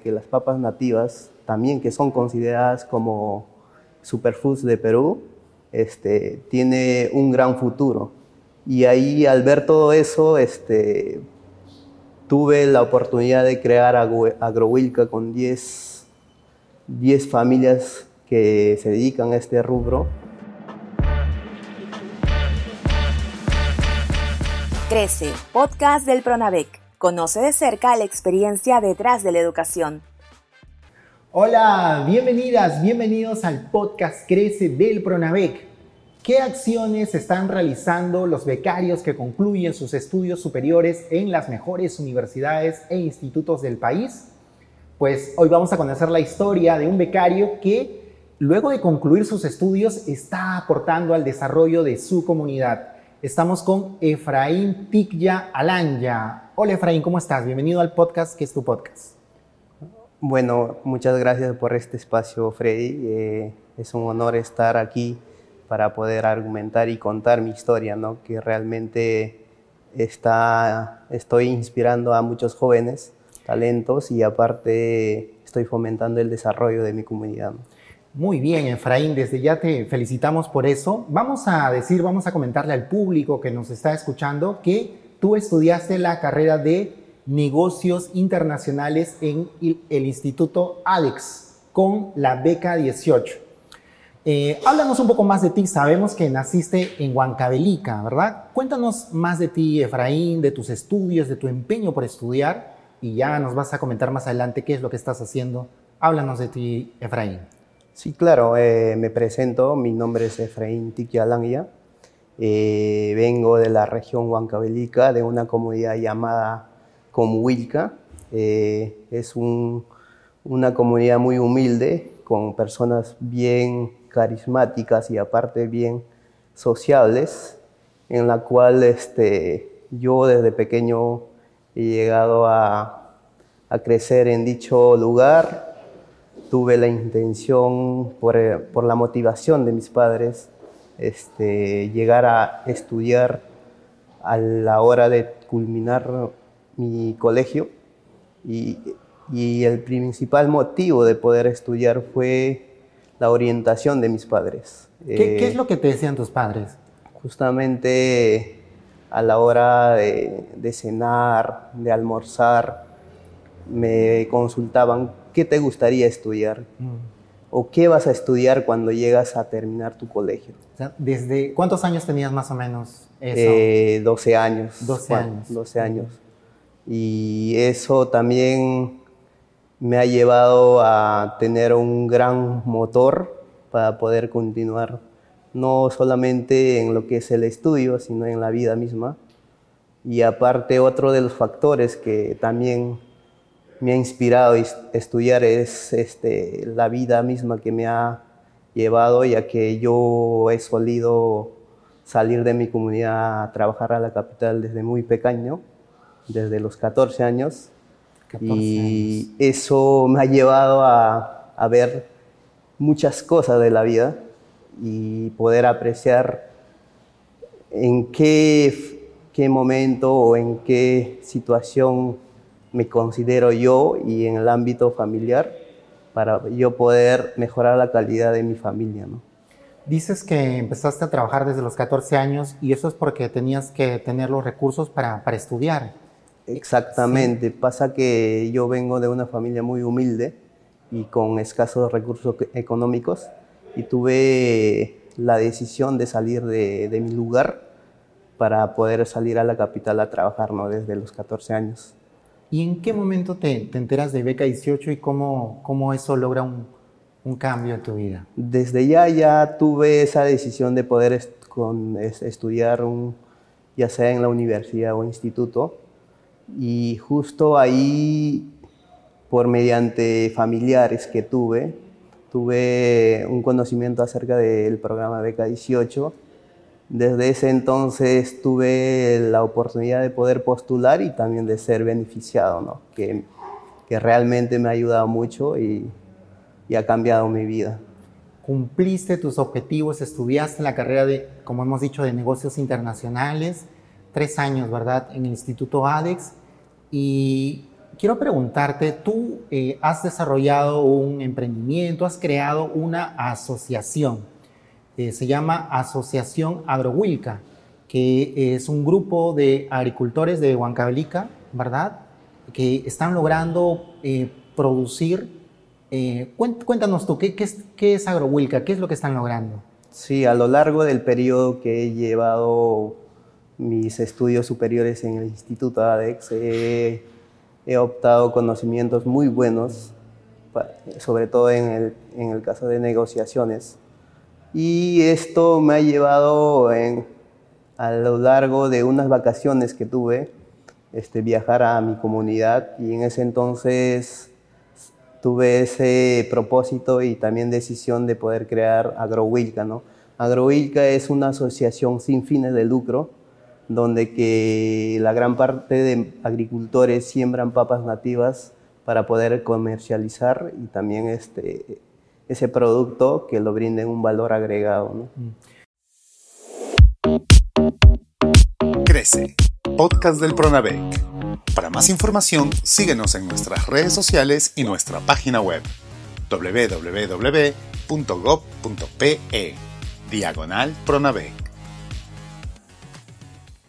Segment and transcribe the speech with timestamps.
[0.00, 3.46] que las papas nativas, también que son consideradas como
[4.02, 5.22] superfoods de Perú,
[5.72, 8.12] este, tiene un gran futuro.
[8.66, 11.20] Y ahí al ver todo eso, este,
[12.26, 16.06] tuve la oportunidad de crear Agrovilca con 10,
[16.86, 20.06] 10 familias que se dedican a este rubro.
[24.88, 26.87] Crece, podcast del Pronavec.
[26.98, 30.02] Conoce de cerca la experiencia detrás de la educación.
[31.30, 35.60] Hola, bienvenidas, bienvenidos al podcast Crece del Pronavec.
[36.24, 42.82] ¿Qué acciones están realizando los becarios que concluyen sus estudios superiores en las mejores universidades
[42.90, 44.32] e institutos del país?
[44.98, 49.44] Pues hoy vamos a conocer la historia de un becario que luego de concluir sus
[49.44, 52.97] estudios está aportando al desarrollo de su comunidad.
[53.20, 56.52] Estamos con Efraín Tikya Alanya.
[56.54, 57.44] Hola Efraín, ¿cómo estás?
[57.44, 59.16] Bienvenido al podcast, que es tu podcast.
[60.20, 63.00] Bueno, muchas gracias por este espacio, Freddy.
[63.08, 65.18] Eh, es un honor estar aquí
[65.66, 68.22] para poder argumentar y contar mi historia, ¿no?
[68.22, 69.44] que realmente
[69.96, 77.02] está, estoy inspirando a muchos jóvenes talentos y aparte estoy fomentando el desarrollo de mi
[77.02, 77.54] comunidad.
[78.14, 81.06] Muy bien, Efraín, desde ya te felicitamos por eso.
[81.08, 85.98] Vamos a decir, vamos a comentarle al público que nos está escuchando que tú estudiaste
[85.98, 86.94] la carrera de
[87.26, 93.34] negocios internacionales en el Instituto Alex con la beca 18.
[94.24, 95.66] Eh, háblanos un poco más de ti.
[95.66, 98.46] Sabemos que naciste en Huancavelica, ¿verdad?
[98.52, 103.38] Cuéntanos más de ti, Efraín, de tus estudios, de tu empeño por estudiar y ya
[103.38, 105.68] nos vas a comentar más adelante qué es lo que estás haciendo.
[106.00, 107.57] Háblanos de ti, Efraín.
[107.98, 111.66] Sí, claro, eh, me presento, mi nombre es Efraín Tiquialangya,
[112.38, 116.68] eh, vengo de la región Huancavelica, de una comunidad llamada
[117.10, 117.94] Comuilca,
[118.30, 126.04] eh, es una comunidad muy humilde, con personas bien carismáticas y aparte bien
[126.54, 127.58] sociables,
[128.08, 131.22] en la cual este, yo desde pequeño
[131.74, 133.16] he llegado a
[133.82, 135.67] crecer en dicho lugar
[136.48, 140.48] tuve la intención, eh, por, la motivación de mis padres,
[140.98, 143.42] este, llegar a estudiar
[144.22, 146.30] a la hora de culminar
[146.76, 147.68] mi colegio
[148.46, 148.78] y,
[149.30, 152.76] el principal motivo de poder estudiar fue
[153.18, 154.88] la orientación de mis padres.
[155.06, 156.78] ¿Qué, es eh, lo que te decían tus padres?
[157.22, 158.62] Justamente
[159.10, 162.86] a la hora de, de cenar, de almorzar,
[163.68, 166.96] me consultaban qué te gustaría estudiar mm.
[167.52, 170.52] o qué vas a estudiar cuando llegas a terminar tu colegio.
[170.98, 174.04] ¿Desde cuántos años tenías más o menos eso?
[174.10, 174.84] 12 eh, años.
[174.84, 175.54] 12 años.
[175.54, 176.06] 12 años.
[176.88, 178.98] Y eso también
[179.78, 184.98] me ha llevado a tener un gran motor para poder continuar,
[185.54, 189.16] no solamente en lo que es el estudio, sino en la vida misma.
[190.04, 192.98] Y aparte otro de los factores que también
[193.80, 194.58] me ha inspirado a
[194.92, 198.22] estudiar es este, la vida misma que me ha
[198.74, 201.52] llevado, ya que yo he solido
[202.04, 205.60] salir de mi comunidad a trabajar a la capital desde muy pequeño,
[206.26, 207.70] desde los 14 años.
[208.40, 212.08] y eso me ha llevado a, a, ver
[212.78, 214.16] muchas cosas de la vida
[214.82, 216.50] y poder apreciar
[217.70, 222.18] en qué, qué momento o en qué situación
[222.72, 225.52] me considero yo y en el ámbito familiar
[226.12, 229.06] para yo poder mejorar la calidad de mi familia.
[229.06, 229.22] ¿no?
[229.86, 233.98] Dices que empezaste a trabajar desde los 14 años y eso es porque tenías que
[233.98, 235.94] tener los recursos para, para estudiar.
[236.46, 240.34] Exactamente, pasa que yo vengo de una familia muy humilde
[240.90, 243.28] y con escasos recursos económicos
[243.76, 247.68] y tuve la decisión de salir de, de mi lugar
[248.38, 250.68] para poder salir a la capital a trabajar ¿no?
[250.68, 251.94] desde los 14 años.
[252.50, 256.42] ¿Y en qué momento te, te enteras de Beca 18 y cómo, cómo eso logra
[256.42, 256.66] un,
[257.36, 258.26] cambio en tu vida?
[258.36, 263.14] Desde ya ya tuve esa decisión de poder estudiar un,
[263.76, 265.76] ya sea en la universidad o instituto
[266.58, 268.50] y justo ahí
[269.28, 271.74] por mediante familiares que tuve,
[272.32, 276.14] tuve un conocimiento acerca del programa Beca 18
[276.88, 282.80] desde ese entonces tuve la oportunidad de poder postular y también de ser beneficiado, ¿no?
[282.94, 283.24] que,
[283.86, 285.90] que realmente me ha ayudado mucho y,
[286.68, 287.78] y, ha cambiado mi vida.
[288.42, 293.66] Cumpliste tus objetivos, estudiaste la carrera de, como hemos dicho, de negocios internacionales,
[294.12, 296.32] tres años, ¿verdad?, en el Instituto ADEX.
[296.90, 297.66] ¿Y
[297.98, 304.20] quiero preguntarte, tú eh, has desarrollado un emprendimiento, has creado una asociación,
[304.98, 307.40] eh, se llama Asociación Agrohuilca,
[307.88, 312.00] que es un grupo de agricultores de Huancavelica, ¿verdad?
[312.52, 315.30] Que están logrando eh, producir.
[316.36, 318.04] cuéntanos tú, ¿qué, es, ¿qué es?
[318.04, 319.62] ¿Qué es lo que están logrando?
[319.90, 322.96] Sí, a lo largo del periodo que he llevado
[323.58, 327.02] mis estudios superiores en el Instituto ADEX, he,
[327.76, 329.92] optado conocimientos muy buenos,
[330.98, 333.76] sobre todo en el, caso de negociaciones.
[334.60, 336.68] Y esto me ha llevado
[337.76, 340.32] a lo largo de unas vacaciones que tuve,
[340.92, 344.32] este, viajar a mi comunidad y en ese entonces
[345.22, 349.64] tuve ese propósito y también decisión de poder crear AgroWilca.
[349.64, 349.84] ¿no?
[350.18, 353.10] AgroWilca es una asociación sin fines de lucro
[353.68, 358.54] donde que la gran parte de agricultores siembran papas nativas
[358.84, 361.78] para poder comercializar y también este,
[362.28, 365.08] ese producto que lo brinden un valor agregado.
[368.84, 369.34] Crece,
[369.76, 370.78] podcast del Pronavec.
[371.54, 375.62] Para más información, síguenos en nuestras redes sociales y nuestra página web
[376.30, 377.58] www.gov.pe
[380.10, 381.32] diagonal Pronavec.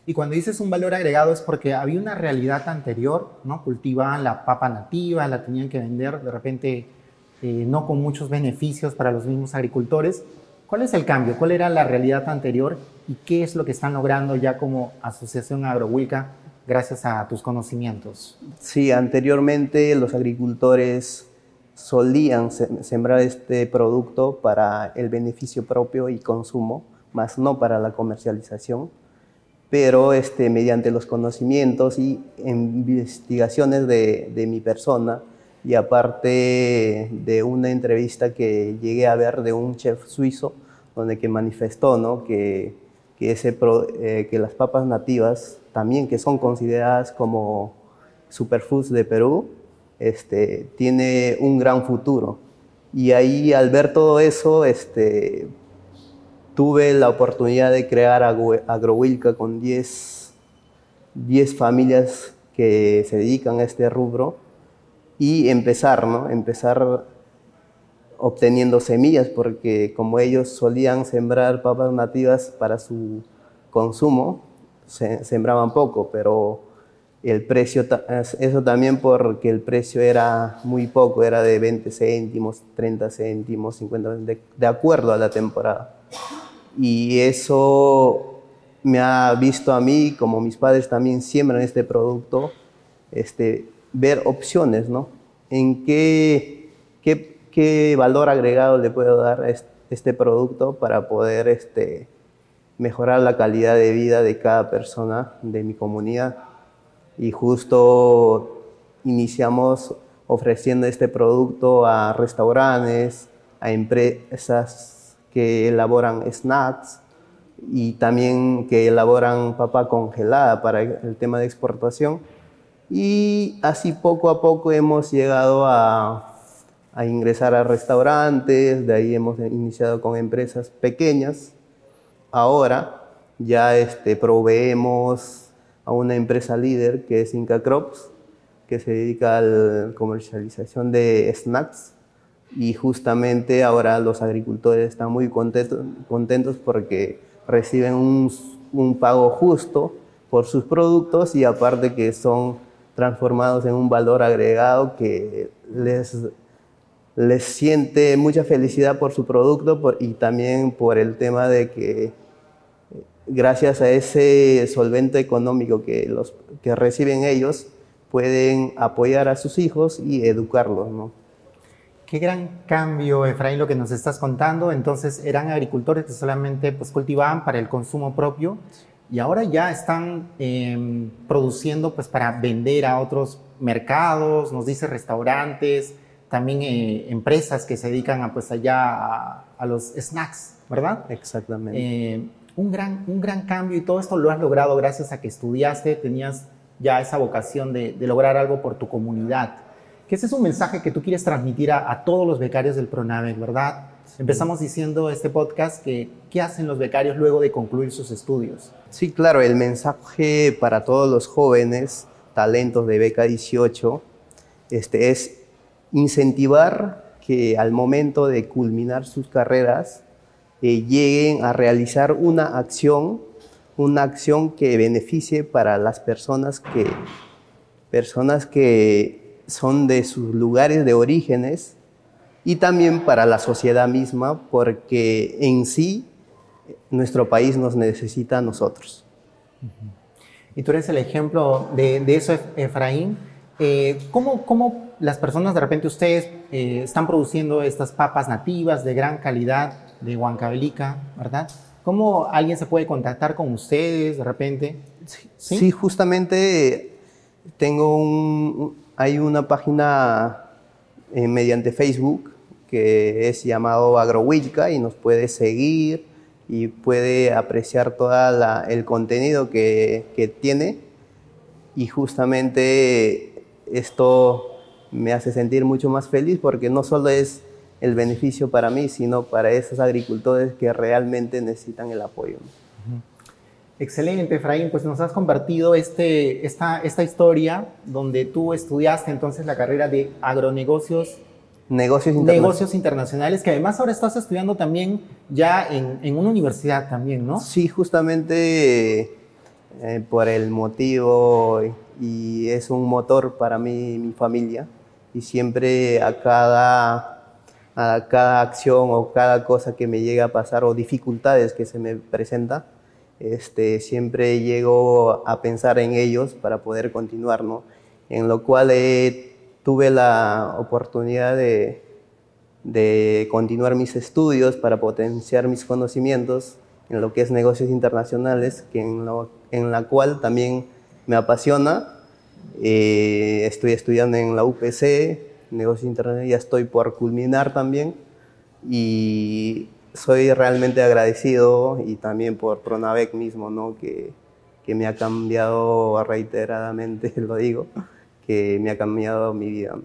[0.06, 3.64] Y cuando dices un valor agregado es porque había una realidad anterior, ¿no?
[3.64, 6.90] Cultivaban la papa nativa, la tenían que vender de repente
[7.42, 10.24] eh, no con muchos beneficios para los mismos agricultores.
[10.68, 11.36] ¿Cuál es el cambio?
[11.38, 12.78] ¿Cuál era la realidad anterior
[13.08, 16.28] y qué es lo que están logrando ya como Asociación Agrohuilca
[16.68, 18.38] gracias a tus conocimientos?
[18.60, 21.28] Sí, anteriormente los agricultores
[21.74, 26.84] solían sembrar este producto para el beneficio propio y consumo,
[27.14, 28.90] más no para la comercialización
[29.70, 35.22] pero este, mediante los conocimientos y investigaciones de, de, mi persona
[35.64, 40.54] y aparte de una entrevista que llegué a ver de un chef suizo,
[40.96, 42.24] donde que manifestó ¿no?
[42.24, 42.74] que,
[43.18, 43.58] que, ese
[44.00, 47.74] eh, que las papas nativas, también que son consideradas como
[48.30, 49.50] superfoods de Perú,
[50.00, 52.38] este, tiene un gran futuro.
[52.94, 55.48] Y ahí al ver todo eso, este,
[56.56, 60.34] tuve la oportunidad de crear Agrowilca con 10,
[61.16, 64.38] 10 familias que se dedican a este rubro
[65.20, 66.30] y empezar, ¿no?
[66.30, 67.06] Empezar
[68.18, 73.22] obteniendo semillas, porque como ellos solían sembrar papas nativas para su
[73.70, 74.42] consumo,
[74.88, 76.62] se, sembraban poco, pero
[77.22, 77.86] el precio,
[78.40, 84.16] eso también porque el precio era muy poco, era de 20 céntimos, 30 céntimos, 50
[84.18, 86.00] de, de acuerdo a la temporada
[86.78, 88.42] y eso
[88.84, 92.52] me ha visto a mí, como mis padres también siembran este producto,
[93.12, 95.10] este, ver opciones, ¿no?
[95.50, 96.72] En qué,
[97.02, 99.50] qué, valor agregado le puedo dar a
[99.90, 102.08] este producto para poder este,
[102.78, 106.38] mejorar la calidad de vida de cada persona de mi comunidad.
[107.18, 108.64] Y justo
[109.04, 109.96] iniciamos
[110.28, 113.28] ofreciendo este producto a restaurantes,
[113.60, 117.02] a empresas que elaboran snacks
[117.72, 122.22] y también que elaboran papa congelada para el tema de exportación.
[122.90, 126.36] Y así poco a poco hemos llegado a,
[126.94, 131.54] a ingresar a restaurantes, de ahí hemos iniciado con empresas pequeñas.
[132.32, 133.00] Ahora
[133.38, 135.50] ya este, proveemos
[135.86, 138.10] a una empresa líder que es Inca Crops,
[138.68, 141.94] que se dedica a la comercialización de snacks
[142.56, 148.32] y justamente ahora los agricultores están muy contentos, contentos porque reciben un,
[148.74, 149.94] un, pago justo
[150.30, 152.58] por sus productos y aparte que son
[153.00, 156.18] transformados en un valor agregado que les,
[157.16, 162.12] les siente mucha felicidad por su producto y también por el tema de que
[163.26, 167.68] gracias a ese solvente económico que, los, que reciben ellos,
[168.12, 170.90] pueden apoyar a sus hijos y educarlos.
[170.90, 171.12] ¿no?
[172.06, 174.74] Qué gran cambio, Efraín, lo que nos estás contando.
[174.74, 178.58] Entonces, eran agricultores que solamente pues, cultivaban para el consumo propio
[179.12, 185.96] y ahora ya están em, produciendo pues, para vender a otros mercados, nos dice restaurantes,
[186.30, 191.06] también eh, empresas que se dedican a, pues, allá a, los snacks, ¿verdad?
[191.10, 191.80] Exactamente.
[191.80, 195.28] Eh, un, gran, un gran cambio y todo esto lo has logrado gracias a que
[195.28, 196.48] estudiaste, tenías
[196.80, 199.70] ya esa vocación de, de lograr algo por tu comunidad
[200.10, 203.38] que ese es un mensaje que tú quieres transmitir a, todos los becarios del PRONAVEC,
[203.38, 203.90] ¿verdad?
[204.18, 208.72] Empezamos diciendo este podcast que qué hacen los becarios luego de concluir sus estudios.
[208.90, 214.02] Sí, claro, el mensaje para todos los jóvenes talentos de Beca 18
[214.72, 215.40] este, es
[215.92, 220.04] incentivar que al momento de culminar sus carreras
[220.62, 223.22] eh, lleguen a realizar una acción,
[223.78, 226.86] una acción que beneficie para las personas que,
[227.92, 231.76] personas que son de sus lugares de orígenes
[232.50, 236.08] y también para la sociedad misma, porque en sí
[236.90, 239.06] nuestro país nos necesita a nosotros.
[240.56, 243.20] Y tú eres el ejemplo de, de eso, Efraín.
[243.60, 248.96] Eh, ¿cómo, ¿cómo, las personas, de repente ustedes, eh, están produciendo estas papas nativas de
[248.96, 251.52] gran calidad de Huancavelica, verdad?
[251.84, 254.76] ¿Cómo alguien se puede contactar con ustedes de repente?
[255.06, 255.70] Sí, ¿Sí?
[255.70, 256.96] justamente
[257.58, 260.46] tengo un, hay una página
[261.14, 262.39] eh, mediante Facebook
[262.70, 266.06] que es llamado Agrohuilca y nos puede seguir
[266.48, 268.14] y puede apreciar todo
[268.68, 270.78] el contenido que, que tiene
[271.76, 274.58] y justamente esto
[274.92, 277.42] me hace sentir mucho más feliz porque no solo es
[277.82, 282.38] el beneficio para mí, sino para esos agricultores que realmente necesitan el apoyo.
[283.80, 284.70] Excelente, Efraín.
[284.72, 290.12] Pues nos has compartido este, esta, esta historia donde tú estudiaste entonces la carrera de
[290.22, 291.18] agronegocios.
[291.70, 292.42] Negocios internacionales.
[292.42, 297.40] Negocios internacionales, que además ahora estás estudiando también ya en, en una universidad también, ¿no?
[297.40, 299.20] Sí, justamente
[299.82, 301.62] eh, por el motivo
[302.02, 304.68] y es un motor para mí y mi familia.
[305.14, 307.36] Y siempre a cada,
[307.76, 311.78] a cada acción o cada cosa que me llega a pasar o dificultades que se
[311.78, 312.66] me presenta,
[313.20, 317.64] este, siempre llego a pensar en ellos para poder continuar, ¿no?
[318.10, 318.72] En lo cual
[319.70, 321.84] tuve la oportunidad de,
[322.64, 326.56] de continuar mis estudios para potenciar mis conocimientos
[326.90, 330.66] en lo que es negocios internacionales, que en, lo, en la cual también
[331.06, 332.00] me apasiona.
[332.64, 335.20] Eh, estoy estudiando en la UPC,
[335.52, 337.94] negocios internacionales, ya estoy por culminar también
[338.68, 343.76] y soy realmente agradecido y también por Pronavec mismo, ¿no?
[343.80, 344.14] que,
[344.66, 347.68] que me ha cambiado reiteradamente, lo digo,
[348.30, 349.76] que me ha cambiado mi vida.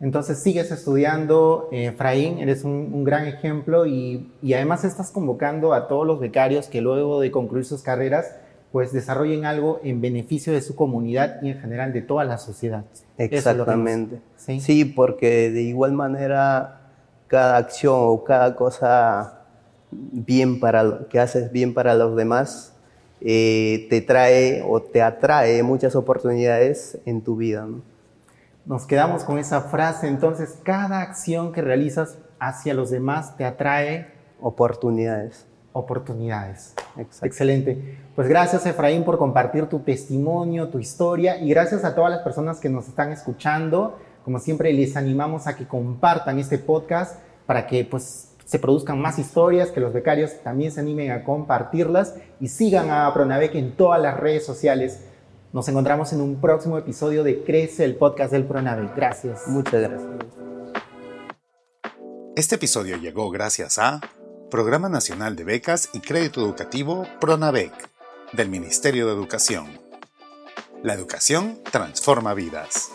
[0.00, 5.72] Entonces sigues estudiando, eh, Efraín, eres un, un gran ejemplo y, y, además estás convocando
[5.72, 8.34] a todos los becarios que luego de concluir sus carreras,
[8.72, 12.84] pues desarrollen algo en beneficio de su comunidad y en general de toda la sociedad.
[13.18, 14.18] Exactamente.
[14.36, 14.58] ¿Sí?
[14.58, 16.90] sí, porque de igual manera
[17.28, 19.44] cada acción o cada cosa
[19.92, 22.75] bien para, que haces bien para los demás
[23.20, 27.66] eh, te trae o te atrae muchas oportunidades en tu vida.
[27.66, 27.80] ¿no?
[28.66, 34.08] Nos quedamos con esa frase, entonces cada acción que realizas hacia los demás te atrae
[34.40, 35.46] oportunidades.
[35.72, 36.74] Oportunidades.
[36.96, 37.26] Exacto.
[37.26, 37.98] Excelente.
[38.14, 42.58] Pues gracias Efraín por compartir tu testimonio, tu historia y gracias a todas las personas
[42.58, 43.98] que nos están escuchando.
[44.24, 49.18] Como siempre les animamos a que compartan este podcast para que pues se produzcan más
[49.18, 54.00] historias, que los becarios también se animen a compartirlas y sigan a Pronavec en todas
[54.00, 55.00] las redes sociales
[55.56, 58.90] nos encontramos en un próximo episodio de Crece, el podcast del Pronave.
[58.94, 59.46] Gracias.
[59.46, 60.10] Muchas gracias.
[62.36, 64.02] Este episodio llegó gracias a
[64.50, 67.72] Programa Nacional de Becas y Crédito Educativo Pronavec
[68.34, 69.66] del Ministerio de Educación.
[70.82, 72.90] La educación transforma vidas.